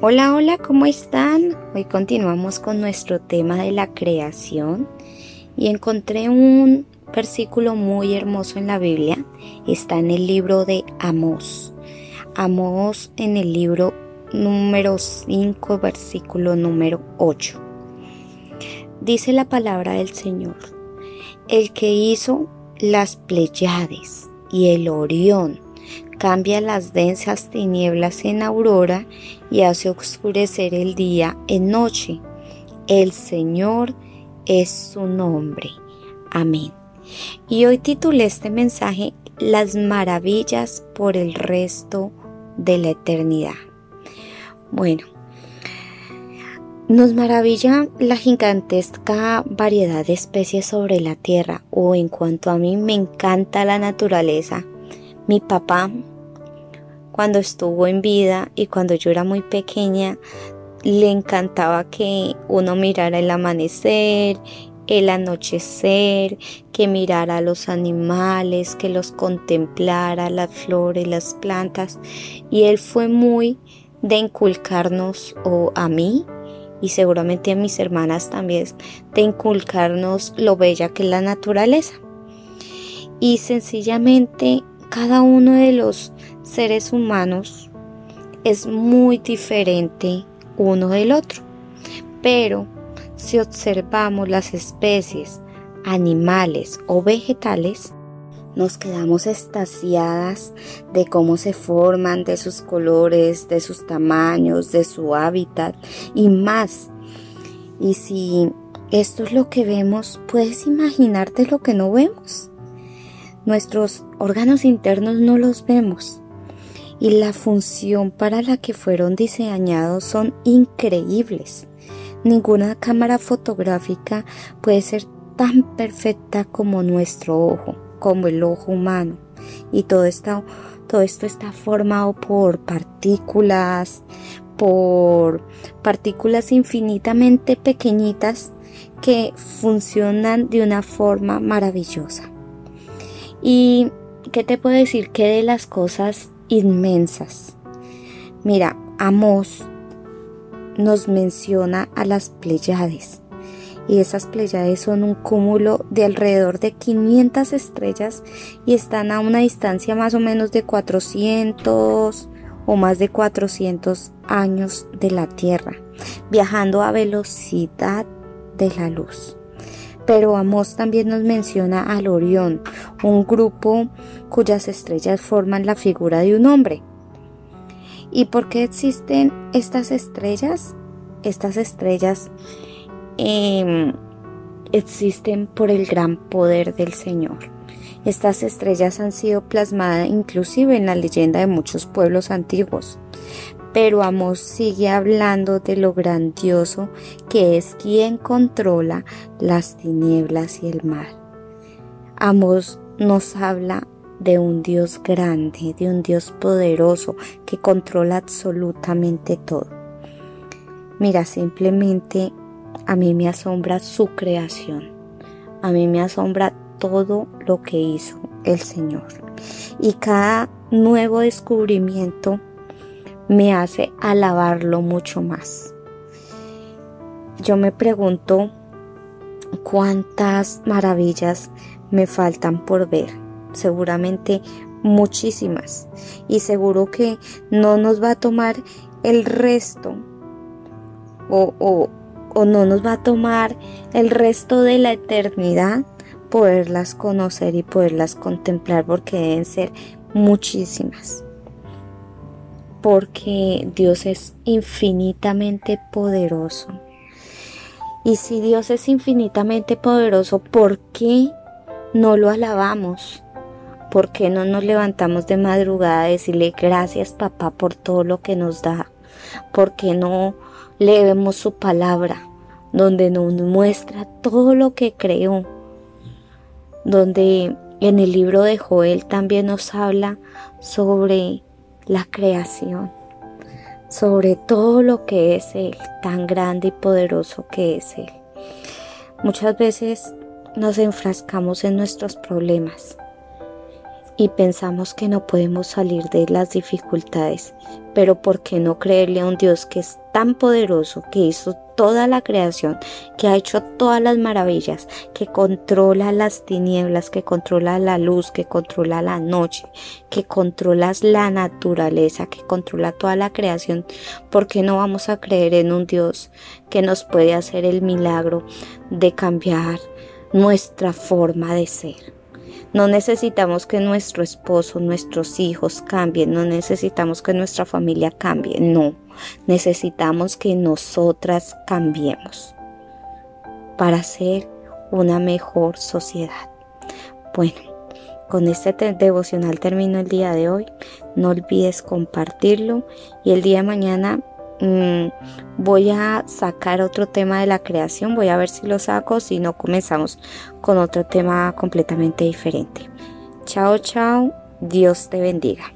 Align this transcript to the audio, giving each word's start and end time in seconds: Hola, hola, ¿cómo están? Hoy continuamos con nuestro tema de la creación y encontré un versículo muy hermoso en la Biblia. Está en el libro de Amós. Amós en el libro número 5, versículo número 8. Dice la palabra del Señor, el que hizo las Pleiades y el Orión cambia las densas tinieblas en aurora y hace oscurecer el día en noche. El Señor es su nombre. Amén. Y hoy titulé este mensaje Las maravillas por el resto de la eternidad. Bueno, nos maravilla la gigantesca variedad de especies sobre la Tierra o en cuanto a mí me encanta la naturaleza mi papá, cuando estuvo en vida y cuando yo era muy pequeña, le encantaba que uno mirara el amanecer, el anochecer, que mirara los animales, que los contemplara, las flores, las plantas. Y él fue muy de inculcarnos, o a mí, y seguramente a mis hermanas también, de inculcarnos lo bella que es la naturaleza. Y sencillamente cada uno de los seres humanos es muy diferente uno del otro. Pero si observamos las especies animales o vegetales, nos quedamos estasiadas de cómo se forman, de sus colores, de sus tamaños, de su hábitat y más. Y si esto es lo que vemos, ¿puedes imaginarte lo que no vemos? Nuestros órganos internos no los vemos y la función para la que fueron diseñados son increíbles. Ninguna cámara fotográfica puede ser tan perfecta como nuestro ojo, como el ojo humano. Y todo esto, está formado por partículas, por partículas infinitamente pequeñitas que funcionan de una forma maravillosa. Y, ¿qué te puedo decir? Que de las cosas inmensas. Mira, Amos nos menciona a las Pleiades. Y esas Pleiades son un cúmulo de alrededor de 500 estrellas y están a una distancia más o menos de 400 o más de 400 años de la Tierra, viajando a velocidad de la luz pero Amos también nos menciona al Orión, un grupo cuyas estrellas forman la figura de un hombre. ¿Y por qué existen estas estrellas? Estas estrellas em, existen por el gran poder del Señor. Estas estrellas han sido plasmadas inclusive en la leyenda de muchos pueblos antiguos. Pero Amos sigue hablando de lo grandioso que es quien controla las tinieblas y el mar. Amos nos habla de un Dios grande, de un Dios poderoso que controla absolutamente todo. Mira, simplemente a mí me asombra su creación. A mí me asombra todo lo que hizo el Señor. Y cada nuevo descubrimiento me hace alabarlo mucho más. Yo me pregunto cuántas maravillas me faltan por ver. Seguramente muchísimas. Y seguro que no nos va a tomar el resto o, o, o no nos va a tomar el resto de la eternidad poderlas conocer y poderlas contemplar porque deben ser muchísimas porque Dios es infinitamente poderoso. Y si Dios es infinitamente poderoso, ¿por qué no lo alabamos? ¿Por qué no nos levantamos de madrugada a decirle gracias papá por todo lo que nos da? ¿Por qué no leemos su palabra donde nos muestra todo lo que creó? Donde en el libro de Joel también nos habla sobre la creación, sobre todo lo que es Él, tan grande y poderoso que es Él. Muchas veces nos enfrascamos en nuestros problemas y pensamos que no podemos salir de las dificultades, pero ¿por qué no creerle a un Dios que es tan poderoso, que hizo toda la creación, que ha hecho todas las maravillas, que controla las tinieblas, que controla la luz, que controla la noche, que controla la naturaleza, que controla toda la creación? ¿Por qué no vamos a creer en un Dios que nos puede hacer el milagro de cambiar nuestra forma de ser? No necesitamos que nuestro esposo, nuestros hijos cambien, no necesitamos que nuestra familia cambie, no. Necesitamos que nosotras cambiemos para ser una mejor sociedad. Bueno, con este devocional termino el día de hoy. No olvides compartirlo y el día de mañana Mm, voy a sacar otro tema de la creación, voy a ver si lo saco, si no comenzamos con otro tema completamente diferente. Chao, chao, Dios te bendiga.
Hola, 0.00 0.34
hola, 0.34 0.56
¿cómo 0.56 0.86
están? 0.86 1.54
Hoy 1.74 1.84
continuamos 1.84 2.58
con 2.58 2.80
nuestro 2.80 3.20
tema 3.20 3.56
de 3.56 3.70
la 3.70 3.88
creación 3.88 4.88
y 5.58 5.66
encontré 5.66 6.30
un 6.30 6.86
versículo 7.14 7.74
muy 7.74 8.14
hermoso 8.14 8.58
en 8.58 8.68
la 8.68 8.78
Biblia. 8.78 9.22
Está 9.66 9.98
en 9.98 10.10
el 10.10 10.26
libro 10.26 10.64
de 10.64 10.84
Amós. 10.98 11.74
Amós 12.34 13.12
en 13.18 13.36
el 13.36 13.52
libro 13.52 13.92
número 14.32 14.96
5, 14.96 15.78
versículo 15.80 16.56
número 16.56 17.02
8. 17.18 17.60
Dice 19.02 19.34
la 19.34 19.50
palabra 19.50 19.92
del 19.92 20.14
Señor, 20.14 20.56
el 21.48 21.74
que 21.74 21.92
hizo 21.92 22.48
las 22.78 23.16
Pleiades 23.16 24.30
y 24.50 24.70
el 24.70 24.88
Orión 24.88 25.60
cambia 26.18 26.60
las 26.60 26.92
densas 26.92 27.50
tinieblas 27.50 28.24
en 28.24 28.42
aurora 28.42 29.06
y 29.50 29.62
hace 29.62 29.90
oscurecer 29.90 30.74
el 30.74 30.94
día 30.94 31.36
en 31.48 31.70
noche. 31.70 32.20
El 32.86 33.12
Señor 33.12 33.94
es 34.46 34.70
su 34.70 35.06
nombre. 35.06 35.70
Amén. 36.30 36.72
Y 37.48 37.64
hoy 37.64 37.78
titulé 37.78 38.24
este 38.24 38.50
mensaje 38.50 39.14
Las 39.38 39.74
maravillas 39.74 40.84
por 40.94 41.16
el 41.16 41.34
resto 41.34 42.12
de 42.56 42.78
la 42.78 42.90
eternidad. 42.90 43.54
Bueno, 44.70 45.06
nos 46.88 47.14
maravilla 47.14 47.88
la 47.98 48.16
gigantesca 48.16 49.44
variedad 49.48 50.04
de 50.04 50.14
especies 50.14 50.66
sobre 50.66 51.00
la 51.00 51.16
Tierra 51.16 51.64
o 51.70 51.94
en 51.94 52.08
cuanto 52.08 52.50
a 52.50 52.58
mí 52.58 52.76
me 52.76 52.94
encanta 52.94 53.64
la 53.64 53.78
naturaleza 53.78 54.64
mi 55.28 55.40
papá, 55.40 55.90
cuando 57.18 57.40
estuvo 57.40 57.88
en 57.88 58.00
vida 58.00 58.52
y 58.54 58.68
cuando 58.68 58.94
yo 58.94 59.10
era 59.10 59.24
muy 59.24 59.42
pequeña, 59.42 60.16
le 60.84 61.10
encantaba 61.10 61.82
que 61.90 62.36
uno 62.46 62.76
mirara 62.76 63.18
el 63.18 63.28
amanecer, 63.28 64.36
el 64.86 65.08
anochecer, 65.08 66.38
que 66.70 66.86
mirara 66.86 67.40
los 67.40 67.68
animales, 67.68 68.76
que 68.76 68.88
los 68.88 69.10
contemplara, 69.10 70.30
las 70.30 70.48
flores, 70.48 71.08
las 71.08 71.34
plantas. 71.34 71.98
Y 72.50 72.66
él 72.66 72.78
fue 72.78 73.08
muy 73.08 73.58
de 74.00 74.14
inculcarnos, 74.14 75.34
o 75.44 75.72
a 75.74 75.88
mí, 75.88 76.24
y 76.80 76.90
seguramente 76.90 77.50
a 77.50 77.56
mis 77.56 77.80
hermanas 77.80 78.30
también, 78.30 78.66
de 79.14 79.22
inculcarnos 79.22 80.34
lo 80.36 80.56
bella 80.56 80.90
que 80.90 81.02
es 81.02 81.08
la 81.08 81.20
naturaleza. 81.20 81.94
Y 83.18 83.38
sencillamente 83.38 84.62
cada 84.90 85.22
uno 85.22 85.52
de 85.52 85.72
los 85.72 86.12
seres 86.42 86.92
humanos 86.92 87.70
es 88.44 88.66
muy 88.66 89.18
diferente 89.18 90.24
uno 90.56 90.88
del 90.88 91.12
otro. 91.12 91.42
Pero 92.22 92.66
si 93.16 93.38
observamos 93.38 94.28
las 94.28 94.54
especies 94.54 95.40
animales 95.84 96.80
o 96.86 97.02
vegetales, 97.02 97.92
nos 98.56 98.76
quedamos 98.76 99.26
estasiadas 99.26 100.52
de 100.92 101.06
cómo 101.06 101.36
se 101.36 101.52
forman, 101.52 102.24
de 102.24 102.36
sus 102.36 102.60
colores, 102.60 103.48
de 103.48 103.60
sus 103.60 103.86
tamaños, 103.86 104.72
de 104.72 104.84
su 104.84 105.14
hábitat 105.14 105.76
y 106.14 106.28
más. 106.28 106.90
Y 107.78 107.94
si 107.94 108.50
esto 108.90 109.22
es 109.22 109.32
lo 109.32 109.48
que 109.48 109.64
vemos, 109.64 110.20
¿puedes 110.26 110.66
imaginarte 110.66 111.46
lo 111.46 111.58
que 111.58 111.74
no 111.74 111.92
vemos? 111.92 112.50
Nuestros 113.48 114.04
órganos 114.18 114.66
internos 114.66 115.14
no 115.14 115.38
los 115.38 115.64
vemos 115.64 116.20
y 117.00 117.12
la 117.12 117.32
función 117.32 118.10
para 118.10 118.42
la 118.42 118.58
que 118.58 118.74
fueron 118.74 119.16
diseñados 119.16 120.04
son 120.04 120.34
increíbles. 120.44 121.66
Ninguna 122.24 122.74
cámara 122.74 123.16
fotográfica 123.16 124.26
puede 124.60 124.82
ser 124.82 125.04
tan 125.36 125.62
perfecta 125.78 126.44
como 126.44 126.82
nuestro 126.82 127.38
ojo, 127.38 127.74
como 127.98 128.26
el 128.26 128.42
ojo 128.42 128.72
humano. 128.72 129.16
Y 129.72 129.84
todo 129.84 130.04
esto, 130.04 130.44
está 131.00 131.50
formado 131.50 132.12
por 132.12 132.58
partículas, 132.58 134.02
por 134.58 135.42
partículas 135.82 136.52
infinitamente 136.52 137.56
pequeñitas 137.56 138.52
que 139.00 139.32
funcionan 139.36 140.50
de 140.50 140.62
una 140.62 140.82
forma 140.82 141.40
maravillosa. 141.40 142.30
Y, 143.42 143.90
¿qué 144.32 144.44
te 144.44 144.58
puedo 144.58 144.76
decir? 144.76 145.10
Que 145.10 145.26
de 145.26 145.42
las 145.42 145.66
cosas 145.66 146.30
inmensas. 146.48 147.56
Mira, 148.44 148.76
Amos 148.98 149.64
nos 150.76 151.08
menciona 151.08 151.88
a 151.94 152.04
las 152.04 152.30
Pleiades. 152.30 153.20
Y 153.86 153.98
esas 153.98 154.26
Pleiades 154.26 154.80
son 154.80 155.02
un 155.02 155.14
cúmulo 155.14 155.86
de 155.90 156.04
alrededor 156.04 156.58
de 156.58 156.72
500 156.72 157.52
estrellas 157.52 158.22
y 158.66 158.74
están 158.74 159.12
a 159.12 159.20
una 159.20 159.38
distancia 159.38 159.94
más 159.94 160.14
o 160.14 160.20
menos 160.20 160.52
de 160.52 160.62
400 160.62 162.28
o 162.66 162.76
más 162.76 162.98
de 162.98 163.08
400 163.08 164.12
años 164.26 164.86
de 165.00 165.10
la 165.10 165.26
Tierra, 165.26 165.72
viajando 166.30 166.82
a 166.82 166.92
velocidad 166.92 168.04
de 168.58 168.70
la 168.76 168.90
luz 168.90 169.38
pero 170.08 170.38
Amos 170.38 170.74
también 170.74 171.08
nos 171.08 171.22
menciona 171.22 171.82
al 171.82 172.08
Orión, 172.08 172.62
un 173.02 173.26
grupo 173.26 173.88
cuyas 174.30 174.66
estrellas 174.66 175.20
forman 175.20 175.66
la 175.66 175.74
figura 175.74 176.20
de 176.20 176.34
un 176.34 176.46
hombre. 176.46 176.82
¿Y 178.10 178.24
por 178.24 178.48
qué 178.48 178.64
existen 178.64 179.30
estas 179.52 179.90
estrellas? 179.90 180.74
Estas 181.22 181.58
estrellas 181.58 182.30
em, 183.18 183.92
existen 184.72 185.46
por 185.46 185.70
el 185.70 185.84
gran 185.84 186.16
poder 186.16 186.74
del 186.74 186.94
Señor. 186.94 187.50
Estas 188.06 188.42
estrellas 188.42 189.00
han 189.00 189.12
sido 189.12 189.42
plasmadas 189.42 190.08
inclusive 190.08 190.74
en 190.74 190.86
la 190.86 190.94
leyenda 190.94 191.40
de 191.40 191.48
muchos 191.48 191.84
pueblos 191.84 192.30
antiguos. 192.30 192.98
Pero 193.72 194.02
Amos 194.02 194.38
sigue 194.40 194.88
hablando 194.88 195.60
de 195.60 195.76
lo 195.76 195.92
grandioso 195.92 196.88
que 197.28 197.56
es 197.56 197.76
quien 197.80 198.16
controla 198.16 199.04
las 199.40 199.76
tinieblas 199.76 200.62
y 200.62 200.68
el 200.68 200.82
mar. 200.84 201.08
Amos 202.16 202.80
nos 202.98 203.36
habla 203.36 203.86
de 204.18 204.38
un 204.38 204.62
Dios 204.62 205.00
grande, 205.02 205.74
de 205.78 205.88
un 205.88 206.02
Dios 206.02 206.32
poderoso 206.40 207.14
que 207.46 207.58
controla 207.58 208.16
absolutamente 208.16 209.36
todo. 209.36 209.68
Mira, 210.98 211.24
simplemente 211.24 212.32
a 212.86 212.96
mí 212.96 213.14
me 213.14 213.28
asombra 213.28 213.78
su 213.78 214.06
creación. 214.08 214.90
A 215.62 215.70
mí 215.70 215.86
me 215.86 216.00
asombra 216.00 216.52
todo 216.78 217.28
lo 217.46 217.62
que 217.62 217.78
hizo 217.78 218.18
el 218.44 218.58
Señor. 218.58 219.06
Y 219.80 219.94
cada 219.94 220.48
nuevo 220.70 221.20
descubrimiento 221.20 222.40
me 223.28 223.52
hace 223.54 223.92
alabarlo 224.00 224.80
mucho 224.80 225.22
más. 225.22 225.74
Yo 227.42 227.56
me 227.56 227.72
pregunto 227.72 228.50
cuántas 229.62 230.62
maravillas 230.66 231.50
me 231.90 232.06
faltan 232.06 232.64
por 232.64 232.88
ver. 232.88 233.10
Seguramente 233.52 234.42
muchísimas. 234.82 235.88
Y 236.26 236.40
seguro 236.40 236.86
que 236.90 237.18
no 237.50 237.76
nos 237.76 238.02
va 238.02 238.12
a 238.12 238.20
tomar 238.20 238.56
el 239.02 239.24
resto 239.24 239.94
o, 241.30 241.54
o, 241.58 241.88
o 242.34 242.44
no 242.44 242.66
nos 242.66 242.84
va 242.84 242.92
a 242.92 243.02
tomar 243.02 243.56
el 243.92 244.10
resto 244.10 244.62
de 244.62 244.78
la 244.78 244.92
eternidad 244.92 245.84
poderlas 246.30 246.94
conocer 246.94 247.54
y 247.54 247.62
poderlas 247.62 248.14
contemplar 248.14 248.84
porque 248.84 249.16
deben 249.16 249.44
ser 249.44 249.72
muchísimas 250.12 251.24
porque 252.80 253.68
Dios 253.74 254.06
es 254.06 254.34
infinitamente 254.44 255.80
poderoso. 255.92 256.68
Y 258.04 258.16
si 258.16 258.40
Dios 258.40 258.70
es 258.70 258.88
infinitamente 258.88 259.76
poderoso, 259.76 260.38
¿por 260.38 260.78
qué 260.78 261.30
no 261.92 262.16
lo 262.16 262.30
alabamos? 262.30 263.22
¿Por 263.90 264.12
qué 264.12 264.30
no 264.30 264.44
nos 264.44 264.64
levantamos 264.64 265.26
de 265.26 265.36
madrugada 265.36 266.02
a 266.02 266.08
decirle 266.08 266.54
gracias 266.56 267.12
papá 267.12 267.50
por 267.50 267.74
todo 267.74 268.04
lo 268.04 268.20
que 268.20 268.36
nos 268.36 268.62
da? 268.62 268.90
¿Por 269.52 269.76
qué 269.76 269.94
no 269.94 270.34
leemos 270.78 271.36
su 271.36 271.54
palabra 271.54 272.28
donde 272.72 273.10
nos 273.10 273.32
muestra 273.32 274.04
todo 274.22 274.54
lo 274.54 274.74
que 274.74 274.92
creó? 274.92 275.44
Donde 276.84 277.56
en 277.80 277.98
el 277.98 278.12
libro 278.12 278.42
de 278.42 278.58
Joel 278.58 279.06
también 279.06 279.46
nos 279.46 279.74
habla 279.74 280.18
sobre 280.60 281.42
la 281.88 282.06
creación, 282.10 282.92
sobre 283.88 284.36
todo 284.36 284.82
lo 284.82 285.06
que 285.06 285.34
es 285.34 285.54
Él, 285.54 285.76
tan 286.02 286.26
grande 286.26 286.68
y 286.68 286.70
poderoso 286.72 287.46
que 287.48 287.76
es 287.76 287.96
Él. 287.98 288.12
Muchas 289.24 289.56
veces 289.58 290.14
nos 290.54 290.78
enfrascamos 290.78 291.64
en 291.64 291.76
nuestros 291.76 292.16
problemas 292.16 292.96
y 294.18 294.28
pensamos 294.28 294.94
que 294.94 295.08
no 295.08 295.26
podemos 295.26 295.68
salir 295.68 296.02
de 296.10 296.26
las 296.28 296.50
dificultades, 296.50 297.54
pero 297.94 298.20
¿por 298.20 298.42
qué 298.42 298.58
no 298.58 298.78
creerle 298.78 299.20
a 299.20 299.26
un 299.26 299.36
Dios 299.36 299.64
que 299.64 299.78
es 299.78 299.98
tan 300.12 300.34
poderoso, 300.34 301.04
que 301.12 301.20
hizo 301.20 301.54
toda 301.76 302.08
la 302.08 302.20
creación, 302.20 302.76
que 303.16 303.28
ha 303.28 303.36
hecho 303.36 303.62
todas 303.62 304.02
las 304.02 304.18
maravillas, 304.18 304.88
que 305.14 305.28
controla 305.28 306.10
las 306.10 306.44
tinieblas, 306.44 307.10
que 307.10 307.22
controla 307.22 307.78
la 307.78 307.96
luz, 307.96 308.32
que 308.32 308.44
controla 308.44 309.02
la 309.02 309.20
noche, 309.20 309.68
que 310.10 310.24
controla 310.24 310.92
la 311.02 311.30
naturaleza, 311.30 312.26
que 312.26 312.42
controla 312.42 312.90
toda 312.90 313.14
la 313.14 313.32
creación? 313.32 313.86
¿Por 314.30 314.48
qué 314.48 314.62
no 314.62 314.78
vamos 314.78 315.08
a 315.08 315.20
creer 315.20 315.54
en 315.54 315.70
un 315.70 315.86
Dios 315.86 316.32
que 316.70 316.82
nos 316.82 317.04
puede 317.04 317.34
hacer 317.34 317.64
el 317.64 317.82
milagro 317.82 318.44
de 318.90 319.14
cambiar 319.14 319.78
nuestra 320.32 320.92
forma 320.92 321.54
de 321.54 321.68
ser? 321.68 322.17
No 322.74 322.86
necesitamos 322.86 323.66
que 323.66 323.80
nuestro 323.80 324.22
esposo, 324.22 324.78
nuestros 324.78 325.40
hijos 325.40 325.82
cambien, 325.82 326.32
no 326.32 326.44
necesitamos 326.44 327.22
que 327.22 327.32
nuestra 327.32 327.64
familia 327.64 328.10
cambie, 328.10 328.60
no. 328.60 328.94
Necesitamos 329.46 330.36
que 330.36 330.54
nosotras 330.54 331.56
cambiemos 331.66 332.54
para 333.78 334.02
ser 334.02 334.48
una 334.90 335.18
mejor 335.18 335.78
sociedad. 335.78 336.50
Bueno, 337.34 337.58
con 338.28 338.46
este 338.48 338.72
devocional 338.92 339.58
termino 339.58 339.98
el 339.98 340.08
día 340.08 340.32
de 340.32 340.50
hoy. 340.50 340.66
No 341.16 341.30
olvides 341.30 341.80
compartirlo 341.80 342.86
y 343.24 343.32
el 343.32 343.40
día 343.40 343.58
de 343.58 343.62
mañana 343.62 344.20
Mm, 344.60 345.08
voy 345.58 345.90
a 345.90 346.24
sacar 346.26 346.80
otro 346.80 347.06
tema 347.06 347.40
de 347.40 347.46
la 347.46 347.60
creación, 347.60 348.14
voy 348.14 348.28
a 348.28 348.36
ver 348.36 348.48
si 348.48 348.66
lo 348.66 348.78
saco, 348.78 349.20
si 349.20 349.38
no 349.38 349.52
comenzamos 349.52 350.18
con 350.60 350.78
otro 350.78 351.06
tema 351.06 351.52
completamente 351.56 352.24
diferente. 352.24 352.90
Chao, 353.44 353.78
chao, 353.78 354.32
Dios 354.60 355.08
te 355.08 355.20
bendiga. 355.20 355.72